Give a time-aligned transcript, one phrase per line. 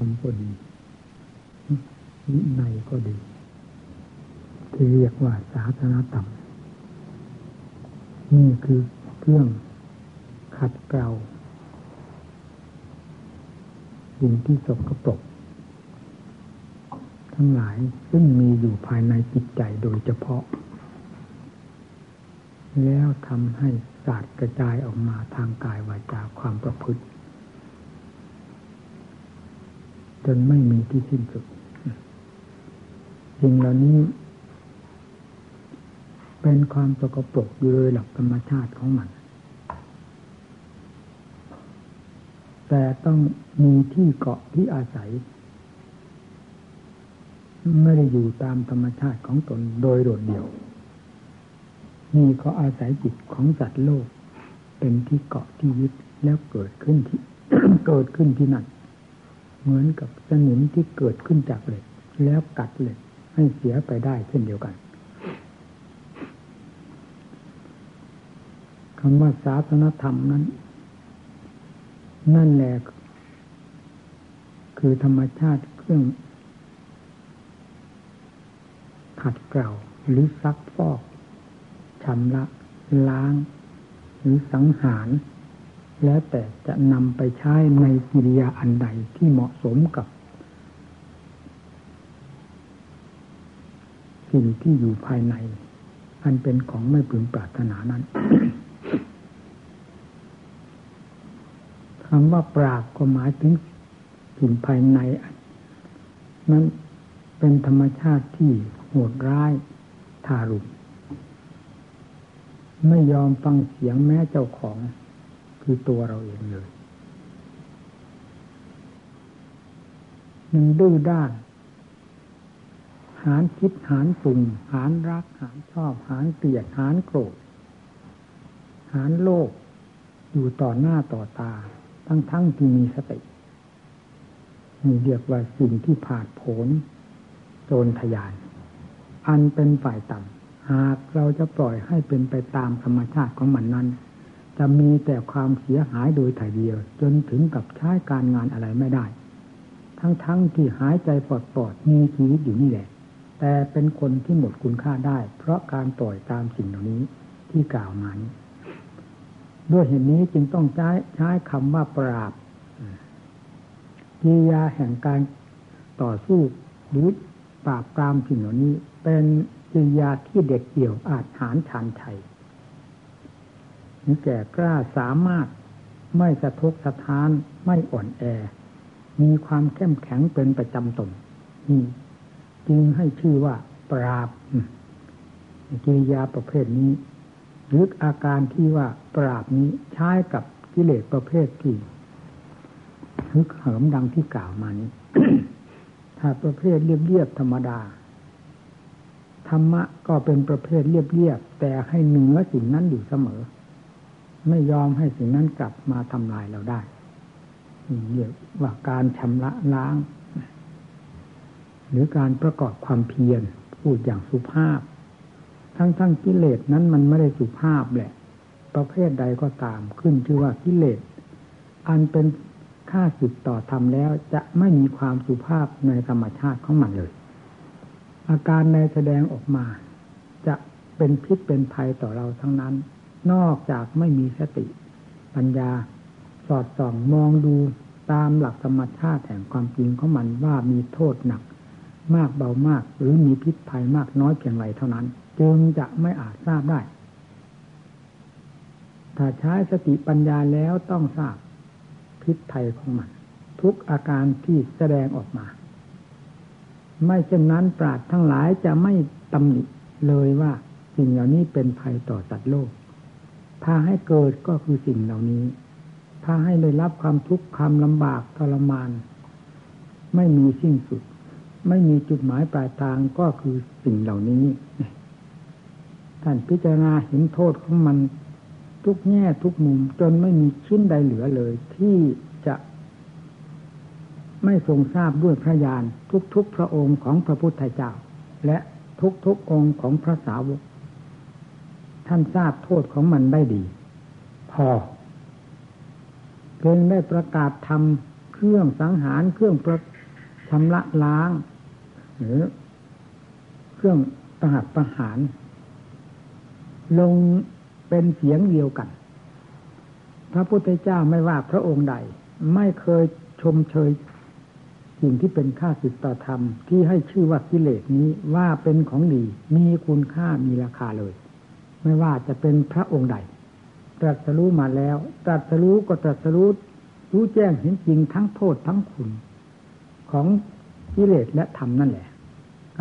[0.00, 0.50] รมก็ดี
[2.32, 3.16] วินัยก็ดี
[4.72, 6.26] ที่เรียกว่าศาสนาธรรม
[8.34, 8.80] นี่คือ
[9.20, 9.46] เครื่อง
[10.56, 11.08] ขัดเกลา
[14.18, 15.20] สิ่งที่สกปรก
[17.34, 17.76] ทั้งหลาย
[18.10, 20.42] ซึ่งมีอยู่ภายในจิตใจโดยเฉพาะ
[22.84, 23.68] แล้วทำให้
[24.06, 27.02] ศาสตร์กระจายออกมาทางกายวาจาความประพฤติ
[30.26, 31.44] จนไม่มีที่สิ้นสุด
[33.40, 33.98] สิ่งเหล่านี้
[36.42, 39.08] เป็นความสกปรกอยู่โดยหลักธรรมชาติของมัน
[42.68, 43.18] แต่ต้อง
[43.62, 45.10] มีที่เกาะที่อาศัย
[47.82, 50.46] ไม่ได้อยู่ตามธรรมชาติของตนโดยโดดเดี่ยว
[52.14, 54.06] นี่เขาอาศัยจิตของสัตว์โลก
[54.78, 55.92] เป็นที่เกาะที่ยึด
[56.24, 57.20] แล้วเกิดขึ้นที่
[57.86, 58.64] เกิดขึ้นที่นั่น
[59.66, 61.84] เหมือนกับสนิมที่เกิดขึ้นจากเหล็ก
[62.24, 62.98] แล้วกัดเหล็ก
[63.34, 64.74] ให้เสียไปได้เช่นเดียวกัน
[69.00, 70.44] คำว่าศาสนธรรมนั้น
[72.34, 72.74] นั่นแหละ
[74.78, 76.02] คือธรรมชาติเครื่อง
[79.22, 79.70] ขัดเกลา
[80.08, 81.00] หรือซักฟอก
[82.04, 82.44] ชำระ
[83.08, 83.34] ล้าง
[84.20, 85.08] หรือสังหาร
[86.04, 90.06] แล้วแต่จะนำไปใช้ในกิริยาอันใดที่เหมาะสมกับ
[94.32, 95.34] สิ่งที่อยู่ภายใน
[96.22, 98.02] อันเป็นของไม่พึงปรารถนานั้น
[102.06, 103.52] คำว่าปราบก็หมายถึง
[104.38, 104.98] สิ่งภายใน
[106.50, 106.64] นั้น
[107.38, 108.52] เป็นธรรมชาติที่
[108.86, 109.52] โหดร้าย
[110.26, 110.66] ทารุณ
[112.88, 114.78] ไม่ยอมฟังเสียงแม้เจ้าของ
[115.68, 116.68] คือตัวเราเองเลย
[120.52, 121.30] มันดื้อด้าน
[123.24, 124.40] หารคิดหารปรุง
[124.72, 127.34] หารรัก หารชอบ หารเกลียดหารโกรธ
[128.92, 129.50] หารโลก
[130.32, 131.52] อยู่ต่อหน้าต่อตา
[132.06, 133.18] ทั้งๆทที่มีสติ
[134.84, 136.68] นี่เรียกว่าสิ่งที่ผาดโผน
[137.66, 138.32] โจรทยาน
[139.28, 143.86] อันเป็นฝ่ายต่ำหากเราจะปล่อยให้เป็นไปตามธรรมชาติของมันนั้น
[144.58, 149.04] จะมีแต่ความเสียหายโดยถ่ายเดียว จนถึงกับใช้การงานอะไรไม่ได้
[150.00, 152.88] ทั้งๆทที่หายใจปลอดๆมีชีวิตอยู่นี่แหละ
[153.40, 157.02] แต่เป็นคนที่หมดคุณค่าได้ เพราะการปล่อยตามสิ่งเหล่านี้
[157.50, 158.30] ที่กล่าวมานี้
[159.72, 162.32] ด้วยเหตุนี้จึงต้องใช้ใช้คำว่าปราบ
[164.22, 165.20] กิริยาแห่งการ
[166.02, 166.40] ต่อสู้
[166.90, 167.08] หรือ
[167.66, 169.24] ปราบปรามสิ่งเหล่านี้ เป็น
[169.72, 172.18] กิริยาที่เด็กเดี่ยวอาจหารชานชัย
[174.22, 175.46] แก่กล้าสามารถ
[176.18, 177.28] ไม่สะทกสะท้าน
[177.66, 178.22] ไม่อ่อนแอ
[179.22, 181.10] มีความเข้มแข็งเป็นประจำตน
[181.70, 181.84] นี่
[182.68, 183.54] จึงให้ชื่อว่า
[183.90, 184.28] ปราบ
[185.84, 186.90] กิริยาประเภทนี้
[187.68, 188.86] หรืออาการที่ว่า
[189.16, 190.44] ปราบนี้ใช้กับ
[190.74, 191.74] กิเลสประเภทที่
[193.32, 194.90] ฮึกเหิมดังที่กล่าวมานี้
[196.18, 197.78] ถ้าประเภทเรียบๆธรรมดา
[199.48, 203.40] ธรรมะก็เป็นประเภทเรียบๆแต่ให้เหนือสิ่งนั้นอยู่เสมอ
[204.48, 206.80] ไม่ยอมให้สิ่งนั้นกลับมาทำลายเราได้
[208.12, 208.30] เรียก
[208.60, 209.94] ว่าการชำระล้าง
[211.90, 213.42] หรือการประกอบความเพียร
[213.80, 214.80] พูดอย่างสุภาพ
[215.76, 218.12] ทั้งๆงกิเลสนั้นมันไม่ได้สุภาพแหละ
[218.74, 220.98] ประเภทใดก็ตามขึ้นชื่อว่ากิเลส
[221.88, 222.26] อันเป็น
[222.90, 227.12] ค่าสุดต่อธรรมแล้วจะไม่มีความสุภาพในธรรมชาติของมันเลย
[228.28, 229.64] อาการในแสดงออกมา
[230.46, 230.54] จะ
[230.96, 232.74] เป็นพิษเป็นภัยต่อเราทั้งนั้น
[233.32, 234.66] นอกจากไม่มีสติ
[235.34, 235.70] ปัญญา
[236.46, 237.54] สอดส่องมองดู
[238.12, 241.42] ตามหลักธรรมชาติแห่งความจริงของมันว่ามีโทษหนัก
[242.14, 245.06] มากเบามาก หรือมีพิษภัยมากน้อยเพียงไรเท่านั้น
[245.40, 246.80] จึงจะไม่อาจทราบได้
[249.16, 251.36] ถ้าใช้สติปัญญาแล้วต้องทราบ
[252.22, 253.08] พิษภัยของมัน
[253.60, 255.46] ทุกอาการที่แสดงออกมา
[257.04, 258.94] ไม่เช่นนั้นปราดทั้งหลายจะไม่
[259.32, 259.62] ตำหนิ
[260.08, 260.52] เลยว่า
[260.96, 262.70] สิ่งเหล่านี้เป็นภัยต่อสัตว์โลก
[263.66, 265.44] พาให้เกิดก็คือสิ่งเหล่านี้
[266.24, 268.90] พาให้ได้รับความทุกข์ความลำบากทรมาน
[270.16, 271.02] ไม่มีสิ้นสุด
[271.68, 274.44] ไม่มีจุดหมายปลายทางก็คือสิ่งเหล่านี้
[276.22, 277.96] ท่านพิจารณาเห็นโทษของมัน
[278.84, 281.96] ทุกแง่ทุกมุมจนไม่มีชิ้นใดเหลือเลย ที่
[282.46, 282.54] จะ
[284.44, 285.82] ไม่ทรงทราบด้วยพระญาณ
[286.34, 287.90] ทุกๆพระองค์ของพระพุทธเจ้า
[288.46, 288.58] และ
[289.24, 290.60] ทุกๆองค์ของพระสาวก
[292.08, 293.62] ท่านทราบโทษของมันได้ดี
[294.52, 294.68] พอ
[296.58, 297.82] เพียงได้ประกาศธรรม
[298.34, 299.78] เครื่องสังหารเครื่องประ
[300.48, 301.30] ชำระล้าง
[302.18, 302.40] หรือ
[303.76, 303.98] เครื่อง
[304.40, 305.18] ประหัตประหาร
[306.98, 307.14] ลง
[307.88, 308.88] เป็นเสียงเดียวกัน
[310.32, 311.94] พระพุทธเจ้าไม่ว่าพระองค์ใด
[312.54, 313.04] ไม่เคย
[313.42, 313.90] ชมเชย
[315.00, 319.24] สิ่งที่เป็นค่าสิทธิธรรมที่ให้ชื่อว่ากิเลสนี้ว่าเป็นของดี
[319.56, 321.14] มีคุณค่ามีราคาเลย
[321.86, 323.16] ไม่ว่าจะเป็นพระองค์ใด
[324.00, 324.96] ตรัสรู้มาแล้ว
[325.26, 326.48] ตรัสรู้ก็ตรัสรู้
[327.12, 329.10] รู้แจ้งเห็นจริงทั้งโทษทั้งคุณ
[330.10, 330.26] ของ
[330.94, 332.08] กิเลสและธรรมนั่นแหละ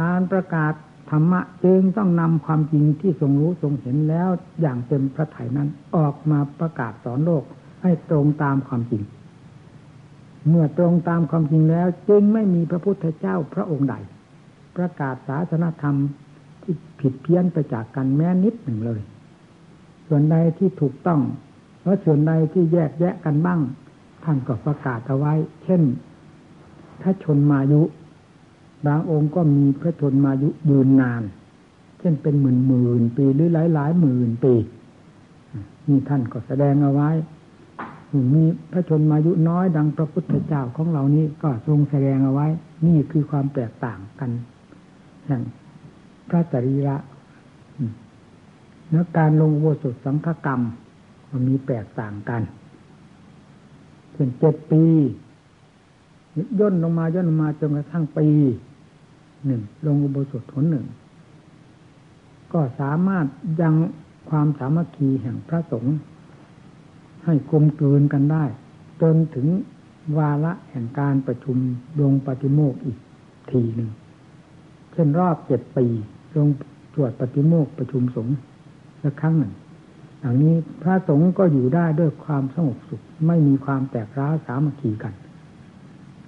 [0.01, 0.73] การประกาศ
[1.11, 4.29] ธรรมะจึงต้องนำความจริงที่ทรงรู้ทรงเห็นแล้ว
[4.61, 7.43] อย่างเต็มพระทัยนั้นออกมาประกาศสอนโลก
[7.83, 9.03] ให้ตรงตามความจริง
[10.49, 13.95] เมื่อตรงตามความจริงแล้ว จึงไม่มีพระพุทธเจ้าพระองค์ใด
[14.77, 15.97] ประกาศศาสนธรรม
[16.65, 19.01] ที่ผิดเพี้ยนไปจากกันแม้นิดหนึ่งเลย
[20.07, 21.21] ส่วนใดที่ถูกต้อง
[21.83, 23.59] และส่วนใดที่แยกแยะกันบ้าง
[24.23, 25.33] ท่านก็ประกาศเอาไว้
[25.63, 25.81] เช่น
[27.01, 27.81] พระชนมายุ
[28.87, 31.23] บางองค์ก็มีพระชนมายุยืนนาน
[31.99, 34.53] เช่นเป็นหมื่นหมื่นปีหรือหลายหลายหมื่นปี
[35.87, 37.09] นี่ท่านก็แสดงเอาไว้
[38.33, 42.47] มีพระชนมายุน้อยดังพระพุทธเจ้าของเรานี้ก็ทรงแสดงเอาไว้
[42.85, 44.31] นี่คือความแตกต่างกัน
[45.25, 45.41] แห่ง
[46.29, 46.97] พระจริระ
[48.89, 50.61] เนื้อการลงโวสุสังฆกรรม
[51.31, 52.41] มันมีแตกต่างกัน
[54.13, 54.83] เช่นเจ็ดปี
[56.59, 58.27] ย่นลงมาย่นลงมาจนกระทั่งปี
[59.45, 60.85] หนึ่งลงอุโบสถผลหนึ่ง
[62.53, 63.25] ก็สามารถ
[63.61, 63.75] ยัง
[64.29, 65.95] ความสามัคคีแห่งพระสงฆ์
[67.25, 68.45] ให้กลมกลืนกันได้
[69.01, 69.47] จนถึง
[70.17, 71.57] วาระแห่งการประชุม
[71.99, 72.97] ลงปฏิโมกอีก
[73.51, 73.89] ทีหนึ่ง
[74.93, 75.85] เช่นรอบเจ็ดปี
[76.37, 76.47] ลง
[76.93, 78.35] ตรวจปฏิโมกประชุมสงฆ์
[79.03, 79.53] สักครั้งหนึ่ง
[80.19, 85.13] อย่างนี้พระสงฆ์ก็อยู่ได้ด้วยความสงบสุข ไม่มีความแตกร้าวสามัคคีกัน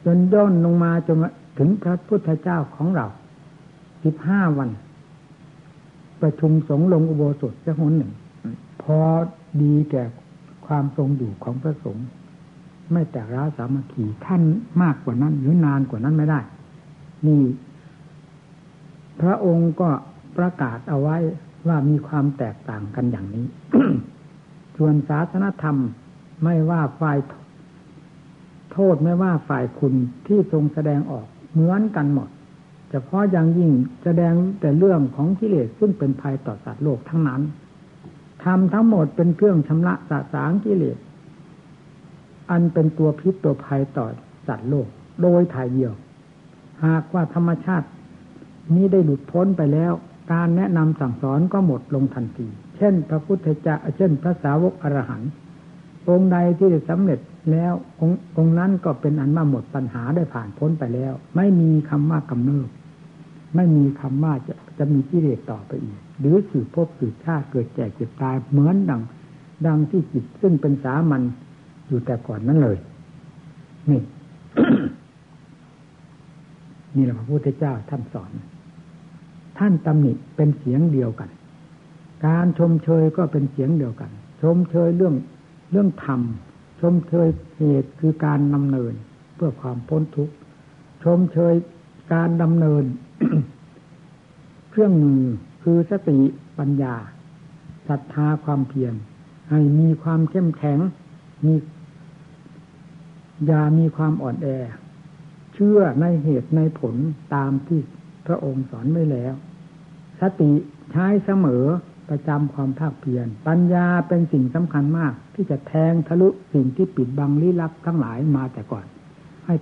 [0.05, 1.17] จนย่นลงมาจน
[1.57, 3.07] ถึงพระพุทธเจ้าของเรา
[4.03, 4.69] สิบห้าวัน
[6.21, 8.11] ประชุมสงฆ์ลงอุโบสถจะหนหนึ่ง
[8.81, 8.99] พอ
[9.61, 10.03] ดีแก่
[10.67, 12.05] ความทรงอยู่ของพระสงฆ์
[12.91, 14.41] ไม่แตกร้าวสามัคคีท่าน
[14.81, 16.39] มากกว่านั้น หรือนานกว่านั้นไม่ได้
[17.25, 17.41] นี่
[19.21, 19.89] พระองค์ก็
[20.37, 21.17] ประกาศเอาไว้
[21.67, 23.45] ว่ามีความแตกต่างกันอย่างนี้
[24.77, 25.77] ส่วนศาสนธรรม
[26.43, 27.17] ไม่ว่าฝ่าย
[28.71, 29.93] โทษไม่ว่าฝ่ายคุณ
[30.27, 32.29] ที่ทรงแสดงออกเหมือนกันหมด
[32.91, 33.71] เฉพาะอย่างยิ่ง
[34.03, 37.41] แสดงแต่เรื่องของกิเลสซึ่งเป็นภัยต่อสัตว์โลกทั้งนั้น
[38.43, 40.97] ทำทั้งหมดเป็นเครื่องชำระสาสางกิเลส
[42.51, 44.07] อันเป็นตัวพิษตัวภัยต่อ
[44.47, 44.87] สัตว์โลก
[45.21, 45.93] โดยถ่ายเดียว
[46.85, 47.87] หากว่าธรรมชาติ
[48.75, 49.93] นี้ได้หลุดพ้นไปแล้ว
[50.33, 52.47] การแนะนำสั่งสอนก็หมดลงทันที
[52.77, 55.31] เช่น พระพุทธเจ้าเช่น พระสาวกอรหันต์
[56.09, 57.19] องค์ใดที่ได้สำเร็จ
[57.51, 62.69] แล้วองค์องนั้นก็เป็นอันมาหมดปัญหาได้ผ่านพ้นไปแล้ว ไม่มีคำว่ากำเนิด
[63.55, 69.01] ไม่มีคำว่าจะจะมีกิเลสต่อไปอีก หรือสืบพบสืบชาติเกิดแก่เจ็บตายเหมือนดัง
[69.65, 71.21] ดังที่จิตซึ่งเป็นสามัญ
[71.87, 72.77] อยู่แต่ก่อนนั้นเลย
[73.89, 74.01] นี่
[76.95, 78.31] นี่แหละพระพุทธเจ้าท่านสอน
[79.59, 81.29] ท่านตำหนิเป็นเสียงเดียวกัน
[82.27, 84.11] การชมเชยก็เป็นเสียงเดียวกัน
[84.41, 85.15] ชมเชยเรื่อง
[85.71, 86.21] เรื่องธรรม
[86.81, 87.27] ชมเชย
[87.57, 88.93] เหตุคือการดำเนิน
[89.35, 90.33] เพื่อความพ้นทุกข์
[91.03, 91.53] ชมเชย
[92.13, 92.83] การดำเนิน
[94.69, 95.21] เครื่องมือ
[95.63, 96.17] คือสติ
[96.57, 96.95] ปัญญา
[97.87, 98.93] ศรัทธาความเพียร
[99.49, 100.79] ให้มีความเข้มแข็ง
[101.45, 101.55] มี
[103.45, 104.47] อย่ามีความอ่อนแอ
[105.53, 106.95] เชื่อในเหตุในผล
[107.35, 107.79] ตามที่
[108.27, 109.33] พระองค์สอนไว้แล้ว
[110.21, 110.51] สติ
[110.91, 111.63] ใช้เสมอ
[112.09, 118.85] ประจำความภาคเพียร ปัญญาเป็นสิ่งสำคัญมาก ที่จะแทงทะลุสิ่งที่ปิดบังลี้ลับทั้งหลายมาแต่ก่อน
[119.45, 119.55] ให้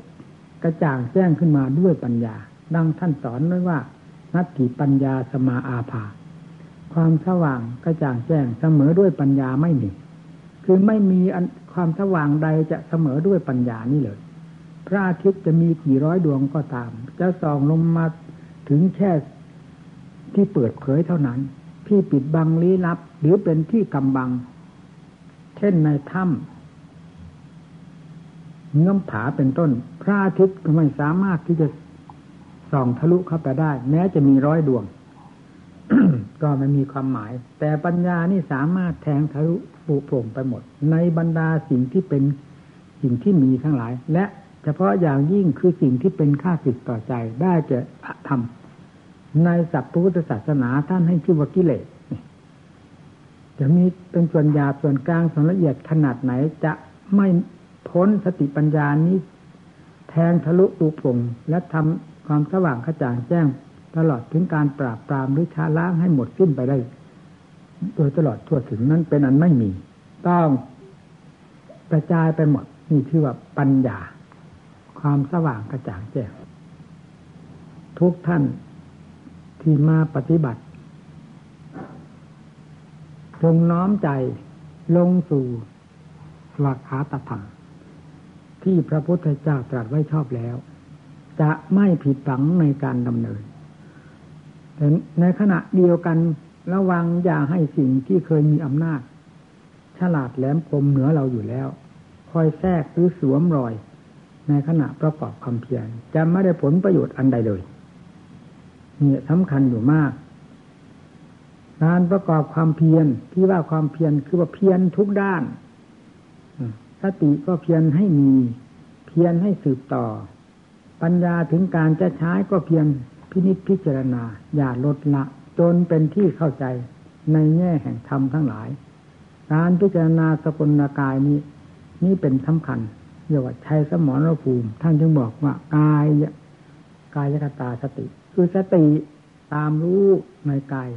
[0.64, 2.36] กระจ่างแจ้งขึ้นมาด้วยปัญญา
[2.76, 3.80] ดังท่านสอนไว้ว่า
[4.36, 6.04] นัตถิปัญญาสมาอาภา
[6.94, 9.90] ความสว่างกระจ่างแจ้งเสมอด้วยปัญญาไม่มี
[10.66, 11.22] คือไม่มี
[11.74, 14.20] ความสว่างใดจะเสมอด้วยปัญญานี่เลย
[14.88, 18.06] พระอาทิตย์จะมีกี่ร้อยดวงก็ตาม จะส่องลงมา
[18.70, 19.12] ถึงแค่
[20.36, 21.40] ที่เปิดเผยเท่านั้น
[21.88, 24.30] ที่ปิดบังลี้ลับ หรือเป็นที่กำบัง
[25.58, 29.70] เช่นในถ้ำเงื่อมผาเป็นต้น
[30.02, 31.68] พระอาทิตย์ก็ไม่สามารถที่จะ
[32.72, 34.84] ส่องทะลุเข้าไปได้ แม้จะมีร้อยดวง
[36.42, 40.62] ก็ไม่มีความหมาย แต่ปัญญานี่สามารถแทงทะลุปูโปร่งไปหมด
[40.92, 42.24] ในบรรดาสิ่งที่เป็น
[43.02, 44.26] สิ่งที่มีทั้งหลาย และ
[44.64, 47.80] เฉพาะอย่างยิ่งคือสิ่งที่เป็นค่าสิทต่อใจได้จะ
[48.28, 48.65] ทำ
[49.44, 51.86] ในสัพพุทธศาสนาท่านให้ชื่อว่ากิเลส
[53.60, 56.32] จะมีเป็นส่วนหยาบส่วนกลางส่วนละเอียดขนาดไหน
[56.66, 56.74] จะ
[57.16, 57.28] ไม่
[57.90, 59.18] พ้นสติปัญญานี้
[60.10, 61.18] แทงทะลุตูปง
[61.50, 63.46] และทำความสว่างกระจ่างแจ้ง
[63.98, 66.78] ตลอดถึงการปราบปรามหรือชาล้างให้หมดสิ้นไปได้
[67.96, 69.70] โดยตลอดทั่วถึงนั้นเป็นอันไม่มี
[70.28, 70.48] ต้อง
[71.92, 74.00] กระจายไปหมดนี่ชื่อว่าปัญญา
[75.00, 76.32] ความสว่างกระจ่างแจ้ง
[78.00, 78.44] ทุกท่าน
[79.68, 80.62] ที่มาปฏิบัติ
[83.42, 84.10] จงน้อมใจ
[84.98, 85.46] ลงสู่
[86.60, 87.42] หลักขาตธรรม
[88.64, 90.56] ที่พระพุทธเจ้าตรัสไว้ชอบแล้ว
[91.42, 93.42] จะไม่ผิดหวังในการดำเนิน
[94.76, 94.88] แต่
[95.20, 96.18] ในขณะเดียวกัน
[96.74, 99.02] ระวังอย่าให้สิ่งที่เคยมีอำนาจ
[100.00, 101.68] ฉลาดแหลมคมเหนือเราอยู่แล้ว
[102.32, 103.74] คอยแทรกหรือสวมรอย
[104.50, 107.62] ในขณะประกอบความเพียรจะไม่ได้ผลประโยชน์อันใดเลย
[109.00, 110.12] เนี่ยสำคัญอยู่มาก
[111.84, 115.44] การประกอบความเพียรที่ว่าความเพียรคือว่าเพียรทุกด้าน
[117.02, 118.34] สติก็เพียรให้มี
[119.08, 120.06] เพียรให้สืบต่อ
[121.02, 122.86] ปัญญาถึงการจะใช้ก็เพียร
[123.32, 124.24] พินิจพิจารณา
[124.56, 125.24] อย่าลดละ
[125.60, 126.66] จนเป็นที่เข้าใจ
[127.34, 128.70] ในแง่แห่งธรรมทั้งหลาย
[129.54, 131.40] การพิจารณาสกุลกายนี้
[132.04, 132.80] นี่เป็นสำคัญ
[133.30, 136.06] เรียกว่าชัยสมรภูมิ ท่านจึงบอกว่ากาย
[137.16, 138.06] กายกตาสติ
[138.36, 138.86] คือสติ
[139.54, 140.06] ตามรู้
[140.48, 140.90] ในกาย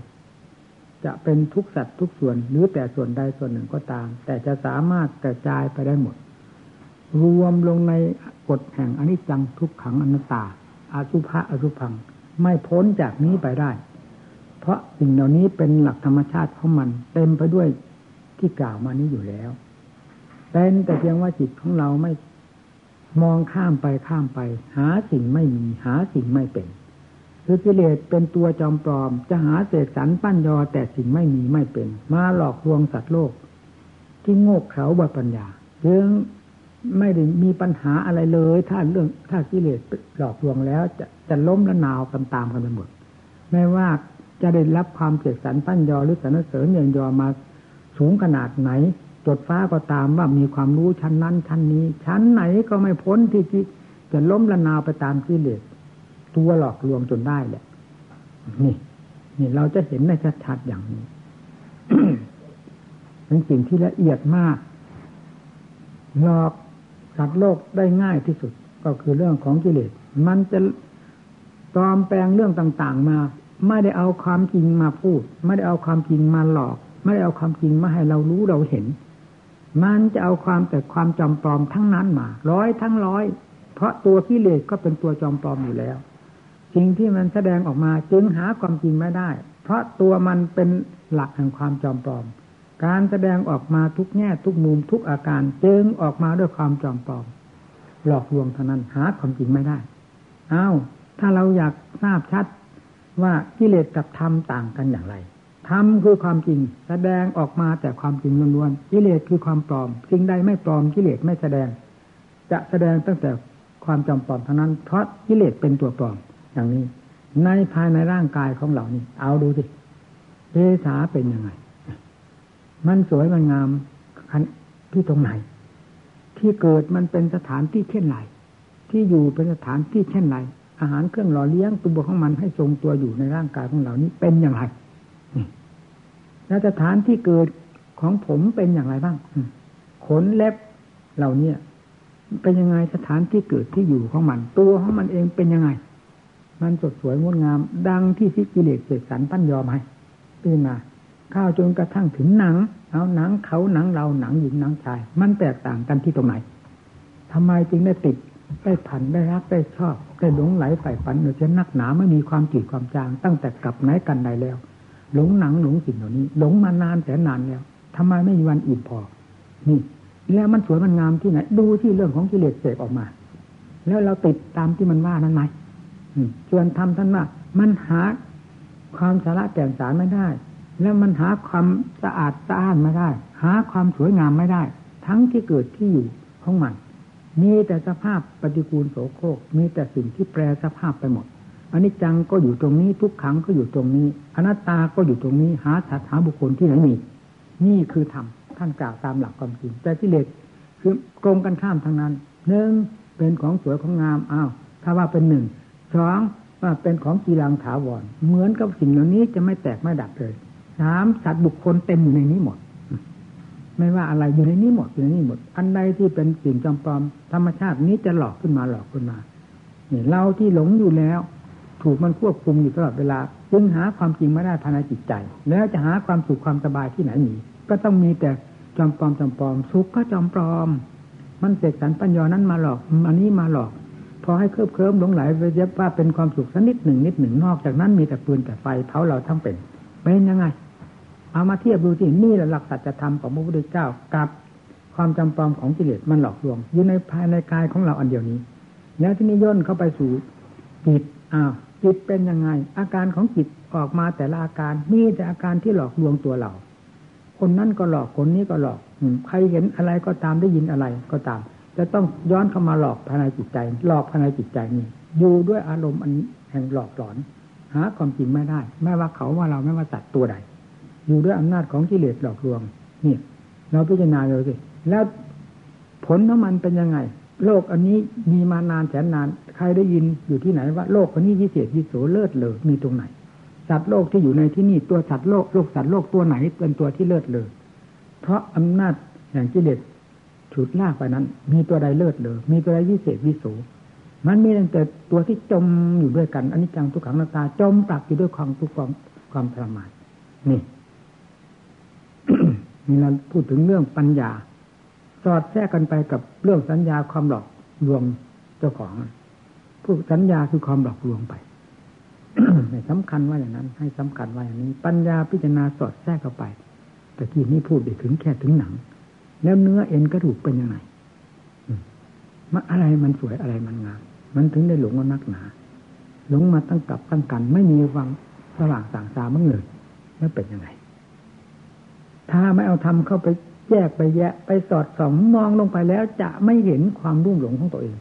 [1.05, 6.17] จะเป็นทุกสัตว์ทุกส่วนหรือแต่ส่วนใดส่วนหนึ่งก็ตาม แต่จะสามารถกระจายไปได้หมด
[7.23, 7.95] รวมลงใน
[8.49, 10.45] กฎแห่งอนิจจังทุกขังอนัตตา
[10.93, 11.93] อาสุภะอสุพัง
[12.43, 13.71] ไม่พ้นจากนี้ไปได้
[14.61, 17.69] เพราะสิ่งเหล่านี้เป็นหลักธรรมชาติของมัน เต็มไปด้วย
[18.39, 19.51] ที่กล่าวมานี้อยู่แล้ว
[20.53, 22.13] เป็นแต่เพียงว่าจิตของเราไม่
[23.23, 24.41] มองข้ามไปข้ามไป
[24.77, 26.67] หาสิ่งไม่มี หาสิ่งไม่เป็น
[27.51, 33.33] คือกิเลสเป็นตัวจอมปลอม จะหาเศษสรรปั้นยอแต่สิ่งไม่มีไม่เป็น มาหลอกลวงสัตว์โลก
[34.25, 35.47] ที่โง่เขลาบปัญญา
[35.85, 36.05] จึง
[36.99, 39.81] ไม่ได้มีปัญหาอะไรเลย ถ้าเรื่องถ้ากิเลส
[40.19, 42.89] หลอกลวงแล้ว จะจะล้มละนาวกันตามกันไปหมด
[43.51, 43.89] ไม่ว่า
[44.43, 47.29] จะได้รับความเสกสรรปั้นยอหรือสรรเสริญเยินยอมา
[47.99, 48.71] สูงขนาดไหน
[49.27, 53.45] จดฟ้าก็ตามว่ามีความรู้ชั้นนั้นชั้นนี้ ชั้นไหนก็ไม่พ้นที่
[54.13, 55.61] จะล้มละนาวไปตามกิเลส
[56.37, 57.65] ตัวหลอกลวงจนได้แหละ
[58.65, 58.75] นี่
[59.39, 61.03] นี่เราจะเห็นได้ชัดๆอย่างนี้
[63.27, 64.57] เป็นสิ่งที่ละเอียดมาก
[66.23, 66.53] หลอก
[67.17, 68.53] สัตว์โลกได้ง่ายที่สุด
[68.85, 69.91] ก็คือเรื่องของกิเลส
[70.27, 70.59] มันจะ
[71.75, 73.19] ปลอมแปลงเรื่องต่าง ๆ มา
[73.69, 78.85] ไม่ได้เอาความจริงมาพูด ไม่ได้เอาความจริงมาหลอก ไม่ได้เอาความจริงมาให้เรารู้เราเห็น
[79.83, 83.25] มันจะเอาความแต่ความจอมปลอมทั้งนั้นมา ร้อยทั้งร้อย
[83.75, 85.97] เพราะตัวกิเลสก็เป็นตัวจอมปลอมอยู่แล้ว
[86.75, 89.31] สิ่งที่มันแสดงออกมาจึงหาความจริงไม่ได้
[89.63, 90.69] เพราะตัวมันเป็น
[91.13, 92.25] หลักแห่งความจอมปลอม
[92.85, 97.25] การแสดงออกมาทุกแง่ทุกมุมทุกอาการจึงออกมาด้วยความจอมปลอม
[98.07, 99.79] หลอกลวงเท่านั้นหาความจริงไม่ได้
[100.53, 100.75] อ้าว
[101.19, 101.73] ถ้าเราอยาก
[102.03, 102.47] ทราบชัด
[103.23, 105.15] ว่ากิเลสกับธรรมต่างกันอย่างไร
[105.71, 111.69] ธรรมคือความจริง แสดงออกมาแต่ความจริงล้วนๆกิเลสคือความปลอมสิ่งใดไม่ปลอมกิเลสไม่แสดง
[112.51, 113.31] จะแสดงตั้งแต่
[113.85, 116.17] ความจอมปลอมเท่านั้นเพราะกิเลสเป็นตัวปลอม
[116.59, 116.85] อย่างนี้
[117.45, 119.63] ในภายในร่างกายของเรานี่ เอาดูสิ
[120.53, 121.51] เอสาเป็นยังไง
[122.87, 123.69] มันสวยมันงาม
[124.93, 125.31] ที่ตรงไหน
[126.39, 128.19] ที่เกิดมันเป็นสถานที่เช่นไร
[128.91, 130.37] ที่อยู่เป็นสถานที่เช่นไร
[130.81, 134.63] อาหารเครื่องหล่อเลี้ยงตัวของมันให้ทรงตัวอยู่ในร่างกายของเรานี้เป็นอย่างไร
[136.49, 137.47] แล้วสถานที่เกิด
[138.01, 139.17] ของผมเป็นอย่างไรบ้าง
[140.07, 140.55] ขนเล็บ
[141.17, 141.51] เหล่านี้
[142.43, 145.69] เป็นยังไงสถานที่เกิดที่อยู่ของมัน ตัวของมันเองเป็นยังไง
[146.63, 149.81] มันสดสวยงดงาม ดังที่สิกิเลสเสกสรรปั้นยอมให้
[150.45, 150.77] ตื่นมา
[151.35, 152.57] ข้าวจนกระทั่งถึงหนัง
[152.93, 156.35] เอาหนังเขาหนังเราหนังหญิงหนังชาย มันแตกต่างกันที่ตรงไหน
[157.33, 158.17] ทำไมจึงได้ติด
[158.65, 164.57] ได้ผันได้รักได้ชอบ ได้หลงไหลใฝ่ฝันเนือเช่นนักหนาไม่มีความจืดความจาง ตั้งแต่กลับไหนกันใดแล้ว
[165.15, 167.61] หลงหนังหลงสิ่งเหล่านี้ หลงมานานแต่นานแล้ว
[167.97, 168.99] ทำไมไม่มีวันอิ่มพอ
[169.69, 169.81] นี่
[170.35, 173.05] แล้วมันสวยมันงามที่ไหน ดูที่เรื่องของกิเลสเสกออกมา
[173.87, 175.43] แล้วเราติดตามที่มันว่านั้นไหม
[176.51, 177.25] ส่วนธรรมท่านว่า
[177.59, 178.03] มันหา
[178.97, 180.29] ความสาระแก่นสารไม่ได้
[180.81, 181.67] แล้วมันหาความ
[182.03, 183.09] สะอาดสะอ้านไม่ได้
[183.43, 184.63] หาความสวยงามไม่ได้
[185.07, 186.07] ทั้งที่เกิดที่อยู่
[186.45, 186.75] ของมัน
[187.43, 191.27] มีแต่สภาพปฏิกูลโสโครกมีแต่สิ่งที่แปรสภาพไปหมด
[191.73, 196.95] อันนี้จังก็อยู่ตรงนี้ทุกขังก็อยู่ตรงนี้ อนัตตาก็อยู่ตรงนี้ หาสถาบุคคลที่ไหนมี
[197.67, 198.27] นี่คือธรรม
[198.59, 200.27] ท่านกล่าวตามหลักความจริง แต่ที่เลส
[200.81, 202.13] คือตรงกันข้ามทางนั้น
[202.49, 202.71] หนึ่ง
[203.17, 204.49] เป็นของสวยของงามอ้าว
[204.83, 205.45] ถ้าว่าเป็นหนึ่ง
[205.95, 206.21] สอง
[206.63, 210.33] ว่าเป็นของกีรังถาวร เหมือนกับสิ่งเหล่านี้จะไม่แตกไม่ดับเลย
[210.81, 212.59] สามสัตว์บุคคลเต็มอยู่ในนี้หมด
[213.79, 217.03] ไม่ว่าอะไรอยู่ในนี้หมดอยู่ในนี้หมด อันใดที่เป็นสิ่งจำปลอม
[217.33, 219.19] ธรรมชาตินี้จะหลอกขึ้นมาหลอกขึ้นมา
[219.89, 221.19] เนี่ยเราที่หลงอยู่แล้ว
[221.83, 223.19] ถูกมันควบคุมอยู่ตลอดเวลา
[223.53, 225.13] จึงหาความจริงไม่ได้ภายในจิตใจ
[225.49, 227.35] แล้วจะหาความสุขความสบายที่ไหนมี
[227.69, 228.31] ก็ต้องมีแต่
[228.77, 230.69] จอมปลอมจอมปลอมสุขก็จอมปลอม
[231.43, 233.73] มันเสกสรรปัญญานั้นมาหลอกอันนี้มาหลอก
[234.25, 239.57] พอให้เคลิบเคลิ้มหลงไหลไปเย็บว่าเป็นความสุขสักนิดหนึ่งนิดหนึ่งนอกจากนั้นมีแต่ปืนแต่ไฟเผาเราทั้งเป็น
[240.05, 240.45] เป็นยังไง
[241.33, 244.29] เอามาเทียบดูที่นี่แหละหลักสัจธรรมของพระพุทธเจ้ากับ
[244.95, 248.39] ความจำปลอมของกิเลสมันหลอกลวง อยู่ในภายในกายของเราอันเดียวนี้
[249.01, 250.11] แล้วที่นี้ย่นเข้าไปสู่
[250.87, 251.03] จิต
[251.35, 252.49] อ้าวจิตเป็นยังไง
[252.79, 256.53] อาการของจิตออกมาแต่ละอาการมีแต่อาการที่หลอกลวงตัวเรา
[257.39, 258.79] คนนั้นก็หลอกคนนี้ก็หลอก
[259.27, 261.41] ใครเห็นอะไรก็ตามได้ยินอะไรก็ตาม
[261.79, 264.87] จะต้องย้อนเข้ามาหลอกภายในจิตใจ หลอกภายในจิตใจนี่
[265.19, 266.13] อยู่ด้วยอารมณ์อัน
[266.51, 267.17] แห่งหลอกหลอน
[267.75, 270.35] หาความจริงไม่ได้ ไม่ว่าเขาว่าเราไม่ว่าสัตว์ตัวใด
[271.07, 272.61] อยู่ด้วยอำนาจของกิเลสหลอกลวง
[273.07, 273.17] นี่
[273.73, 274.55] เราพิจารณาเลยสิ
[274.91, 275.05] แล้ว
[276.07, 276.99] ผลของมันเป็นยังไง
[277.45, 277.97] โลกอันนี้
[278.33, 283.05] มีมานานแสนนาน ใครได้ยินอยู่ที่ไหนว่าโลกอันนี้วิเศษวิโสเลิศเลอมีตรงไหน
[283.69, 287.47] สัตว์โลกที่อยู่ในที่นี่ตัวสัตว์โลกโลกสัตว์โลกตัวไหนเป็นตัวที่เลิศเลอ
[288.23, 288.95] เพราะอำนาจ
[289.33, 289.79] แห่งกิเลส
[290.53, 293.45] ฉุดลากไปนั้น มีตัวใดเลิศเลอมีตัวใดวิเศษวิโส
[294.27, 295.65] มันมีแต่ตัวที่จม
[296.01, 298.91] อยู่ด้วยกันอันนี้จังทุกขังนาตาจมปลักอยู่ด้วยความทุกข์ความ
[299.33, 299.89] ความทรมาน
[300.51, 300.61] นี่
[302.87, 304.31] นี่เราพูดถึงเรื่องปัญญา
[305.25, 307.45] สอดแทรกกันไปกับเรื่องสัญญาความหลอก
[307.87, 308.03] ลวง
[308.59, 308.93] เจ้าของ
[309.85, 311.35] ผู้สัญญาคือความหลอกลวงไป
[312.71, 316.45] ให้สำคัญว่าอย่างนั้น ให้สำคัญว่าอย่างนี้ ปัญญาพิจารณาสอดแทรกเข้าไป
[317.15, 318.73] แต่ที่นี้พูดไปถึงแค่ถึงหนัง
[319.43, 320.77] แล้วเนื้อเอ็นกระดูกเป็นยังไง
[322.53, 324.01] มันอะไรมันสวยอะไรมันงาม
[324.37, 325.43] มันถึงได้หลงว่านักหนา
[326.29, 328.09] หลงมาตั้งกับตั้งกัน ไม่มีวัง
[328.59, 329.65] สว่างสางสามั่งเลย
[330.19, 330.69] แล้วเป็นยังไง
[332.31, 333.29] ถ้าไม่เอาทำเข้าไป
[333.71, 337.97] แยกไปแยะ ไปสอดส่องมองลงไปแล้ว จะไม่เห็นความรุ่มหลงของตัวเอง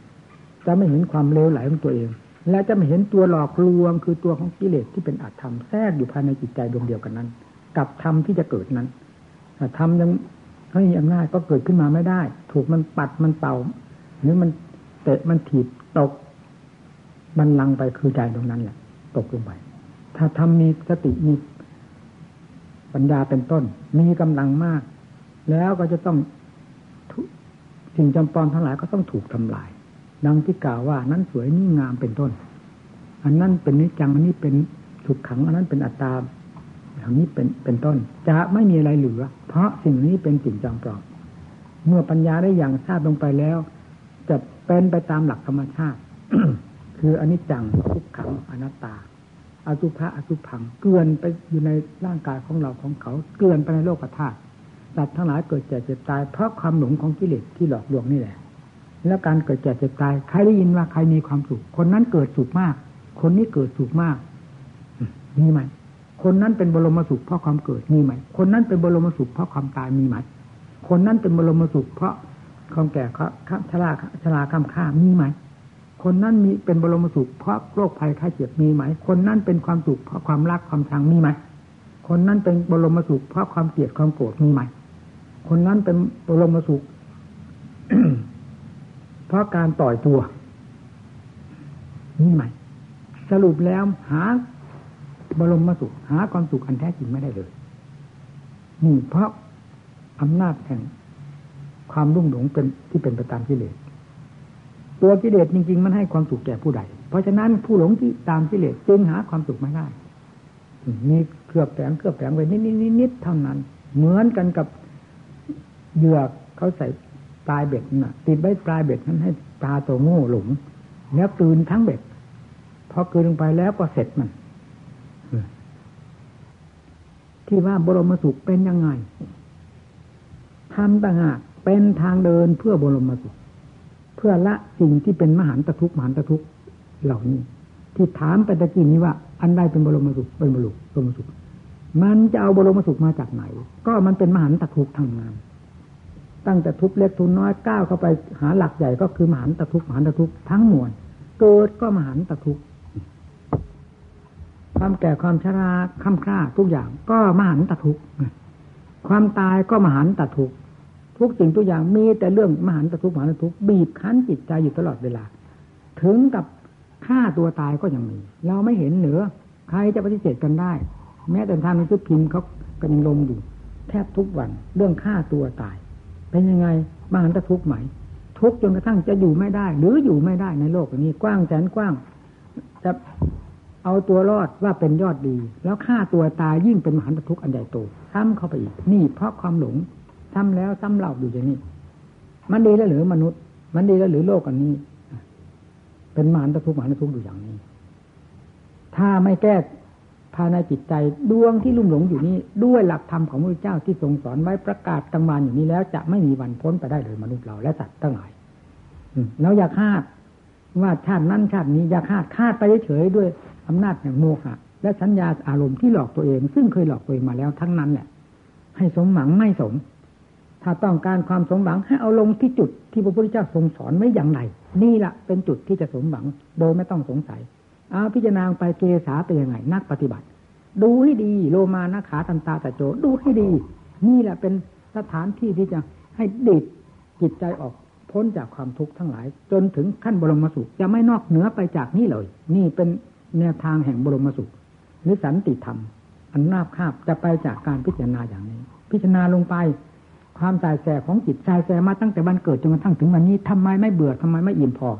[0.66, 2.08] จะไม่เห็นความเลวไหลของตัวเอง
[2.50, 7.28] และจะไม่เห็นตัวหลอกลวง คือตัวของกิเลสที่เป็นอัตธรรมแทรกอยู่ภายในจิตใจดวงเดียวกันนั้น
[7.76, 8.88] กับธรรมที่จะเกิดนั้น
[9.78, 10.10] ธรรมยัง
[10.72, 12.20] ไม่มีอำนาจก็เกิดขึ้นมาไม่ได้
[12.52, 13.54] ถูกมันปัดมันเป่า
[14.20, 14.50] หรือมัน
[15.02, 15.66] เตะมันถีบ
[15.98, 16.10] ตก
[17.38, 18.76] บันลังไปคือใจตรงนั้นแหละ
[19.16, 19.50] ตกลงไป
[20.16, 21.34] ถ้าทำมีสติมี
[22.94, 23.64] ปัญญาเป็นต้น
[23.98, 24.82] มีกำลังมาก
[25.50, 26.16] แล้วก็จะต้อง
[27.96, 29.68] สิ่งจำปอนทั้งหลายก็ต้องถูกทำลาย
[30.26, 32.30] ดังที่กล่าวว่านั้นสวยนี่งามเป็นต้น
[33.24, 34.54] อันนั้นเป็นนิจังอันนี้เป็น
[35.06, 37.96] ถูกขัง อันนั้นเป็นอัตตาางนี้เป็นเป็นต้น
[38.28, 41.02] จะไม่มีอะไรเหลือ เพราะสิ่งนี้เป็นสิ่งจำปลอม
[41.86, 43.58] เมื่อปัญญาได้อย่างทราบลงไปแล้ว
[44.28, 45.98] จะเป็นไปตามหลักธรรมชาติ
[46.98, 48.94] คืออนิจจังทุกขังอนัตตา
[49.66, 51.70] อสุภะอสุพังเกลื่อนไปอยู่ใน
[52.06, 54.36] ร่างกายของเราของเขาเกลื่อนไปในโลกธาตุ
[54.96, 58.36] สัตว์ทั้งหลายเกิดแก่เจ็บตาย เพราะความหลงของกิเลสที่หลอกลวงนี่แหละ
[59.06, 62.74] แล้วการเกิดแก่เจ็บตายใครได้ยินว่าใครมีความสุขคนนั้นเกิดสุขมาก
[63.20, 64.16] คนนี้เกิดสุขมาก
[65.38, 65.60] มีไหม
[66.22, 70.16] คนนั้นเป็นบรมสุขเพราะความเกิดมีไหม คนนั้นเป็นบรมสุขเพราะความตายมีไหม
[70.88, 72.14] คนนั้นเป็นบรมสุขเพราะ
[72.74, 73.04] ความแก่
[73.70, 73.90] ชรา
[74.22, 75.24] ชราข้ามข้ามีไหม
[76.04, 81.28] คนนั้นมีเป็นบรมสุขเพราะโรคภัยไข้เจ็บมีไหม คนนั้นเป็นความสุขเพราะความรักความชังมีไหม
[82.08, 84.60] คนนั้นเป็นบรมสุขเพราะความเกลียดความโกรธมีไหม
[85.48, 85.96] คนนั้นเป็น
[86.28, 86.82] บรมสุข
[89.26, 90.18] เพราะการต่อยตัว
[92.20, 92.42] มีไหม
[93.30, 94.22] สรุปแล้วหา
[95.38, 97.50] บรมมาสุข หาความสุขอันแท้จริงไม่ได้เลย
[98.84, 99.30] นี่เพราะ
[100.20, 100.80] อำนาจแห่ง
[101.92, 103.74] ความรุ่งหลงเป็นที่เป็นไปตามกิเลส
[105.02, 109.86] ตัวกิเลสจริง ๆ มันให้ความสุขแก่ผู้ใด เพราะฉะนั้นผู้หลงที่ตามกิเลสจึงหาความสุขไม่ได้
[111.08, 112.44] มีเครือบแฝงเครือบแฝงไว้
[113.00, 113.58] นิดๆเท่านั้น
[113.96, 114.66] เหมือนกันกับ
[115.96, 116.86] เหยือกเขาใส่
[117.48, 120.46] ปลายเบ็ดน่ะ ติดไว้ปลายเบ็ดนั้นให้ปลาตัวโง่หลง
[121.14, 122.00] แล้วกลืนทั้งเบ็ด
[122.90, 124.28] พอกลืนลงไปแล้วก็เสร็จมัน
[127.48, 128.88] ที่ว่าบรมสุขเป็นยังไง
[130.74, 133.34] ทำต่างหากเป็นทางเดินเพื่อบรมสุข
[134.16, 136.44] เพื่อละสิ่งที่เป็นมหันตทุกข์มหันตทุกข์
[137.04, 137.40] เหล่านี้
[137.96, 141.26] ที่ถามไปตะกี้นี้ว่า อันใดเป็นบรมสุขเป็นบรมบรมสุข
[142.02, 143.42] มันจะเอาบรมสุขมาจากไหน
[143.86, 145.34] ก็มันเป็นมหันตทุกข์ทางงาน
[146.46, 148.06] ตั้งแต่ทุกเล็กทุนน้อยก้าวเข้าไป
[148.40, 150.90] หาหลักใหญ่ก็คือมหันตทุกข์มหันตทุกข์ทั้งมวล
[151.40, 152.62] เกิดก็มหันตทุกข์
[154.78, 155.70] ความแก่ความชรา
[156.04, 158.02] ค่ำคร่าทุกอย่างก็มหันตทุกข์
[159.08, 160.54] ความตายก็มหันตทุกข์
[161.18, 165.24] ทุกสิ่งทุกอย่างมีแต่เรื่องมหันตทุกข์มหันตทุกข์บีบคั้นจิตใจอยู่ตลอดเวลา
[166.02, 166.44] ถึงกับ
[167.06, 169.20] ฆ่าตัวตายก็ยังมี เราไม่เห็นเหนือ
[169.68, 170.72] ใครจะปฏิเสธกันได้
[171.30, 172.42] แม้แต่ทางนังสือพิมพ์เขา
[172.80, 173.38] ก็ยังลงอยู่
[173.88, 175.76] แทบทุกวันเรื่องฆ่าตัวตาย
[176.30, 176.66] เป็นยังไง
[177.12, 177.74] บ้านจะทุกข์ไหม
[178.40, 181.92] ทุกจนกระทั่งจะอยู่ไม่ได้ หรืออยู่ไม่ได้ในโลกนี้กว้างแสนกว้าง
[182.84, 182.90] จะ
[183.84, 187.76] เอาตัวรอดว่าเป็นยอดดี แล้วฆ่าตัวตายยิ่งเป็นมหันตทุกข์อันใหญ่โต
[188.12, 189.76] ซ้ำเข้าไปอีกนี่เพราะความหลง
[190.34, 191.58] ซ้ำแล้วซ้ำเล่าอยู่อย่างนี้
[192.52, 193.38] มันดีแล้วหรือมนุษย์
[193.74, 194.72] มันดีแล้วหรือโลกอันนี้
[196.14, 197.54] เป็นมหันตทุกข์มหันตทุกข์อยู่อย่างนี้
[198.96, 199.54] ถ้าไม่แก้
[200.34, 200.94] ภายในจิตใจ
[201.30, 208.30] ดวงที่ลุ่มหลงอยู่นี้ ด้วยหลักธรรมของพระเจ้าที่ทรงสอนไว้ประกาศตังมานอยู่นี้แล้ว จะไม่มีวันพ้นไปได้เลยมนุษย์เราและสัตว์ทั้งหลาย
[209.40, 210.02] แล้วอย่าคาด
[210.82, 213.28] ว่าชาตินั้นชาตินี้อย่าคาดคาดไปเฉยๆด้วย
[213.68, 218.06] อำนาจแห่งโมหะและสัญญาอารมณ์ที่หลอกตัวเอง ซึ่งเคยหลอกตัวเองมาแล้วทั้งนั้นแหละ
[218.76, 219.72] ให้สมหวังไม่สม
[220.62, 224.40] ถ้าต้องการความสมหวังให้เอาลงที่จุดที่พระพุทธเจ้าทรงสอนไว้อย่างไร
[224.82, 226.24] นี่แหละเป็นจุดที่จะสมหวัง
[226.58, 227.40] โดยไม่ต้องสงสัย
[227.90, 230.26] เอาพิจารณาไปเกษาเป็นยังไงนักปฏิบัติ
[230.82, 233.48] ดูให้ดีโลมานาขาตันตาตะโจดูให้ดี
[234.08, 234.52] นี่แหละเป็น
[234.96, 235.78] สถานที่ที่จะ
[236.16, 236.64] ให้ดิด
[237.20, 237.74] จิตใจออก
[238.10, 242.88] พ้นจากความทุกข์ทั้งหลาย จนถึงขั้นบรมสุขจะไม่นอกเหนือไปจากนี้เลย นี่เป็น
[243.38, 244.50] แนวทางแห่งบรมสุข
[245.02, 245.78] หรือสันติธรรม
[246.32, 248.60] อันนาบคาบจะไปจากการพิจารณาอย่างนี้
[248.90, 249.54] พิจารณาลงไป
[250.38, 254.90] ความสายแสของจิตสายแสมาตั้งแต่วันเกิดจนกระทั่งถึงวันนี้ทำไมไม่เบื่อทำไมไม่อิ่มพอ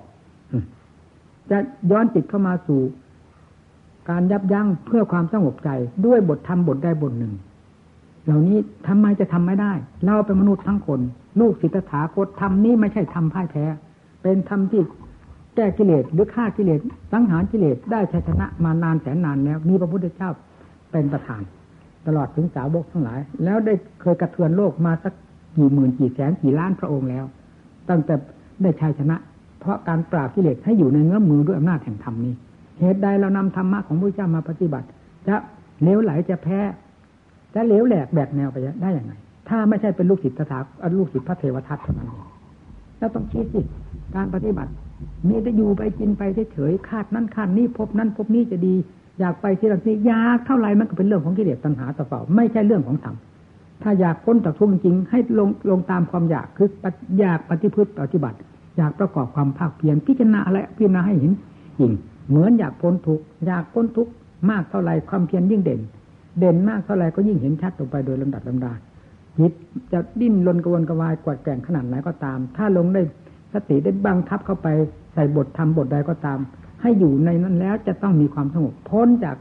[1.51, 1.59] จะ
[1.91, 2.81] ย้อนจิตเข้ามาสู่
[4.11, 5.71] การยับยั้งเพื่อความสงบใจ
[6.07, 7.35] ด้วยบทธรรมบทใดบทหนึ่ง
[8.25, 9.73] เหล่านี้ทำไมจะทำไม่ได้
[10.07, 11.01] เราเป็นมนุษย์ทั้งคน
[11.41, 13.65] ลูกศิทธาคตธรรมนี้ไม่ใช่ทำพ่ายแพ้
[14.23, 14.83] เป็นธรรมที่
[15.59, 16.81] ก้กิเลสหรือฆ่ากิเลส
[17.13, 20.31] สังหารกิเลสได้ชัยชนะมานานแสนนานแล้วมีพระพุทธเจ้า
[20.93, 21.43] เป็นประธาน
[22.07, 25.13] ตลอดถึงสาวกทั้งหลาย แล้วได้เคยกระเทือนโลกมาสัก
[25.57, 27.25] กี่หมื่นกี่แสนกี่ล้านพระองค์แล้ว
[27.89, 28.15] ตั้งแต่
[28.63, 29.17] ได้ชัยชนะ
[29.61, 32.35] เพราะการปราบกิเลสให้อยู่ในเงื้อมือด้วยอำนาจแห่งธรรมนี้
[32.81, 34.87] เหตุใดเรานำธรรมะของพระเจ้ามาปฏิบัติ
[35.29, 35.37] จะ
[35.83, 36.61] เลี้ยวไหลจะแพ้
[37.55, 39.13] จะเลี้ยวแหลกแบกแนวไปได้อย่างไร
[39.49, 40.59] ถ้าไม่ใช่เป็นลูกศิษย์ตถา
[40.99, 42.27] ลูกศิษย์พระเทวทัตเท่านั้นเอง
[42.99, 43.61] แล้วต้องคิดสิ
[44.15, 44.71] การปฏิบัติ
[45.29, 48.75] มีแต่อยู่ไปกินไปเฉยๆคาดนั่นคาดนี้พบนั่นพบนี้จะดี
[49.21, 53.17] อยากไปที่นั่นนี่อยากเท่าไรมันก็เป็นเรื่องของกิเลสตัณหาตะเฝ้าไม่ใช่เรื่องของธรรม
[53.83, 56.69] ถ้าอยากพ้นจากทุกข์จริงให้ลงลงตามความอยากคือ
[57.21, 58.37] อยากปฏิพฤติปฏิบัติ
[58.77, 61.33] อยากประกอบความภาคเพียรพิจารณาอะไรพิจารณาให้เห็น
[61.79, 61.93] จริง
[62.29, 64.13] เหมือนอยากพ้นทุกข์อยากพ้นทุกข์
[64.51, 65.81] มากเท่าไรความเพียรยิ่งเด่น
[66.39, 68.73] เด่นมากเท่าไรก็ยิ่งเห็นชัดลงไปโดยลำดับลำดา
[69.39, 69.53] จิต
[69.93, 73.03] จะดิ้นรนกระวนกระวายกวาดแก่งขนาดไหนก็ตาม ถ้าลงได้
[73.55, 74.69] สติได้บังคับเข้าไป
[75.15, 76.39] ใส่บทธรรมบทใดก็ตาม
[76.83, 79.37] ให้อยู่ในนั้นแล้วจะต้องมีความสงบพ้นจาก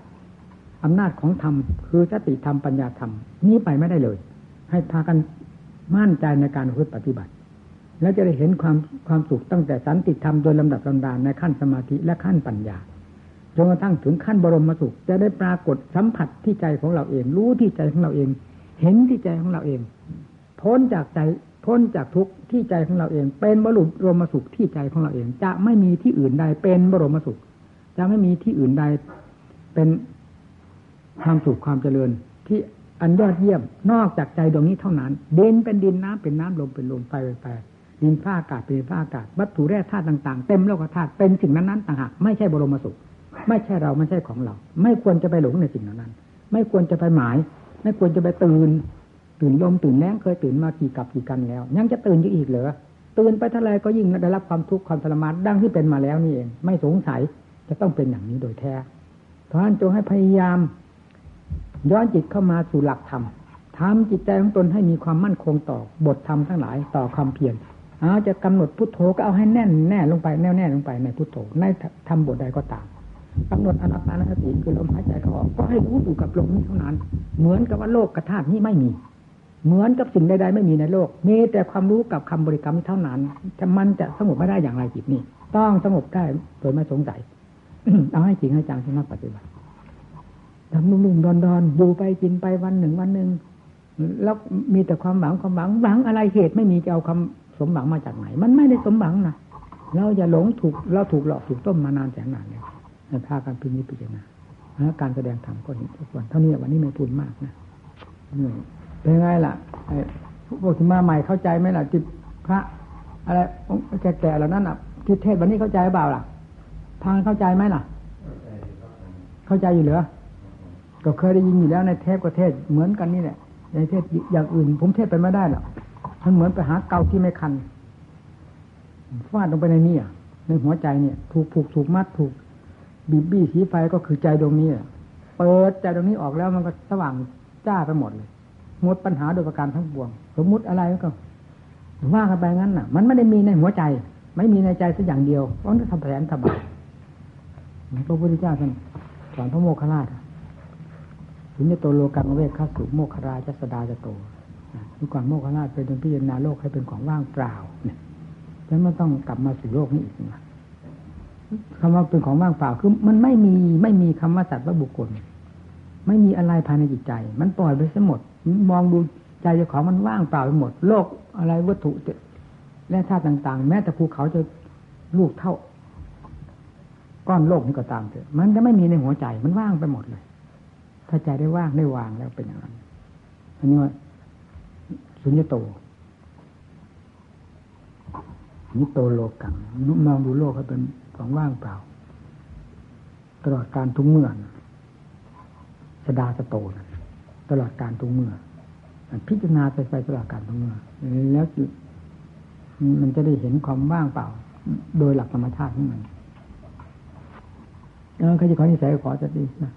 [0.84, 1.56] อำนาจของธรรม
[1.88, 3.12] คือสติธรรมปัญญาธรรม
[3.48, 4.18] นี้ไปไม่ได้เลย
[4.72, 5.18] ให้พากัน
[5.96, 6.66] มั่นใจในการ
[6.96, 7.32] ปฏิบัติ
[8.02, 8.76] แล้วจะได้เห็นความ
[9.08, 12.78] ความสุขตั้งแต่สันติธรรมโดยลำดับลำดานในขั้นสมาธิและขั้นปัญญา
[13.56, 18.30] จนกระทั่งถึงขั้นบรมสุข จะได้ปรากฏสัมผัสที่ใจของเราเอง รู้ที่ใจของเราเอง
[18.82, 19.80] เห็นที่ใจของเราเอง
[20.62, 21.20] พ้นจากใจ
[21.68, 27.40] พ้นจากทุกข์ที่ใจของเราเอง เป็นบรมรมสุขที่ใจของเราเอง จะไม่มีที่อื่นใดเป็นบรมสุข
[27.98, 28.84] จะไม่มีที่อื่นใด
[29.74, 29.88] เป็น
[31.24, 32.10] ความสุขความเจริญ
[32.48, 32.60] ที่
[33.02, 37.46] อันยอดเยี่ยมนอกจากใจดวงนี้เท่านั้นดินเป็นดินน้ำเป็นน้ำลมเป็นลมไฟเป็นไฟ
[38.02, 42.96] ดินฟ้าอากาศเป็นฟ้าอากาศวัตถุแร่ธาตุต่างๆ เต็มโลกธาตุเป็นสิ่งนั้นๆต่างหากไม่ใช่บรมสุข
[43.48, 44.54] ไม่ใช่เราไม่ใช่ของเรา
[44.84, 46.12] ไม่ควรจะไปหลงในสิ่งนั้น
[46.52, 47.36] ไม่ควรจะไปหมาย
[47.84, 48.70] ไม่ควรจะไปตื่น
[49.42, 52.72] ตื่นลมตื่นแรงเคยตื่นมากี่กับกี่กันแล้ว ยังจะตื่นอยู่อีกเหรอ
[53.18, 57.22] ตื่นไปเท่าไรก็ยิ่งได้รับความทุกข์ความทรมานดังที่เป็นมาแล้วนี่เอง ไม่สงสัย
[57.70, 58.74] จะต้องเป็นอย่างนี้โดยแท้
[59.48, 60.58] เพราะฉะนั้นจงให้พยายาม
[61.92, 63.24] ย้อนจิตเข้ามาสู่หลักธรรม
[63.80, 67.56] ทำจิตใจของตนให้มีความมั่นคงต่อบทธรรมทั้งหลายต่อความเพียร
[68.00, 71.64] เอาจะกำหนดพุทโธก็เอาให้แน่นแน่ลงไปแน่วแน่ลงไปในพุทโธใน
[72.08, 72.86] ทำบทใดก็ตาม
[73.52, 76.96] กำหนดอนัตตานสติคือลมหายใจเข้าออกก็ให้รู้อยู่กับลมนี้เท่านั้น
[77.40, 78.90] เหมือนกับว่าโลกกระธาตุนี้ไม่มี
[79.66, 83.20] เหมือนกับสิ่งใดๆไม่มีในโลก มีแต่ความรู้กับคำบริกรรมเท่านั้น
[83.60, 85.22] จะมันจะสงบไม่ได้อย่างไรจิตนี้
[85.56, 86.24] ต้องสงบได้
[86.60, 87.20] โดยไม่สงสัย
[88.12, 89.48] เอาให้จริงให้จังที่นักปฏิบัติ
[90.74, 93.30] ทำนุ่มๆดอนๆดูไปกินไปวันหนึ่งวันหนึ่ง
[94.24, 94.36] แล้ว
[94.74, 99.36] มีแต่ความหวังความหวังหวังอะไรเหตุไม่มีจะเอาคำสมหวังมาจากไหน มันไม่ได้สมหวังนะ
[99.96, 102.64] เราอย่าหลงถูกเราถูกหลอกถูกต้มมานานแสนนานแล้ว
[103.28, 104.22] พากันพิจิตพิจารณา
[105.02, 107.54] การแสดงธรรมก็เห็นทุกวันเท่านี้วันนี้ไม่พูดมากนะ
[108.36, 108.58] เหนื่อย
[109.08, 109.54] เป็นไงล่ะ
[109.88, 109.98] ไอ้
[110.62, 112.04] พวกที่มาใหม่เข้าใจไหมล่ะจิต
[112.46, 112.60] พระ
[113.28, 113.40] อะไร
[114.02, 116.22] แก่ๆเหล่านั้นอะที่เทศวันนี้เข้าใจเปล่าล่ะ
[117.04, 117.82] ทางเข้าใจไหมล่ะ
[119.48, 120.04] เข้าใจอยู่เหรอ
[121.06, 123.38] ก็เคยได้ยินอยู่แล้วในเทปก็เทศเหมือนกันนี่แหละ
[123.74, 125.64] ในเทศอย่างอื่น ผมเทศไปไม่ได้หรอก
[126.24, 127.54] มันเหมือนไปหาเกาที่ไม่คัน
[129.32, 129.96] ฟาดลงไปในนี่
[130.48, 132.32] ในหัวใจเนี่ย ถูกผูกถูกมัดถูก
[133.12, 134.70] บีบบี้สีไฟก็คือใจตรงนี้
[135.38, 137.14] เปิดใจตรงนี้ออกแล้วมันก็สว่าง
[137.68, 138.30] จ้าไปหมดเลย
[138.86, 141.10] มดปัญหาโดยประการทั้งปวง สมมุติอะไรก็
[142.14, 143.84] ว่ากันไปงั้นน่ะ มันไม่ได้มีในหัวใจ
[144.38, 146.60] ไม่มีในใจสักอย่างเดียวเพราะนั่นทำแผนทำบาป
[148.08, 148.72] พระพุทธเจ้าท่าน
[149.36, 150.14] สอนพระโมคคัลลาถ
[151.56, 154.08] ถึงจะโตโลกังเวทข้าสุโมคคราชสดาจะโต
[154.98, 157.98] ดูก่อนโมคคัลลาเป็นพิจารณาโลกให้เป็นของว่างเปล่าเนี่ย
[158.66, 160.42] แล้วไม่ต้องกลับมาสู่โลกนี้อีกนะ
[161.80, 165.08] คำว่าเป็นของว่างเปล่าคือมันไม่มีไม่มีคำว่าสัตว์ว่าบุคคล
[166.08, 168.20] ไม่มีอะไรภายในจิตใจ มันปล่อยไปซะหมด
[168.72, 168.98] มองดู
[169.42, 171.06] ใจเจ้าของมันว่างเปล่าไปหมด โลก
[171.40, 171.92] อะไรวัตถุ
[172.90, 174.40] และธาตุต่าง ๆ แม้แต่ภูเขาจะ
[175.18, 175.54] ลูกเท่า
[177.28, 180.24] ก้อนโลกนี้ก็ตามเถอะมันจะไม่มีในหัวใจมันว่างไปหมดเลย
[181.10, 182.74] ถ้าใจได้ว่างได้วางแล้วเป็นอย่างนั้น
[183.58, 183.92] อันนี้ว่า
[185.22, 185.56] สุญญโต
[188.78, 189.54] นิโตโลกัง
[190.06, 190.82] มองดูโลกเขาเป็น
[191.16, 191.76] ของว่างเปล่า
[193.44, 194.36] ตลอดการทุกเมื่อน
[196.06, 196.86] สดาสโตนะ
[197.50, 198.32] ตลอดการตรงเมื่อ
[199.28, 200.74] พิจารณาไปไปตลอดการตรงเมื่อ
[201.34, 201.46] แล้ว
[203.02, 204.28] มันจะได้เห็นความว่างเปล่า
[205.00, 206.02] โดยหลักธรรมชาติของมัน
[208.20, 209.72] เออเขาจะขอนิสัยขอจะดีนะ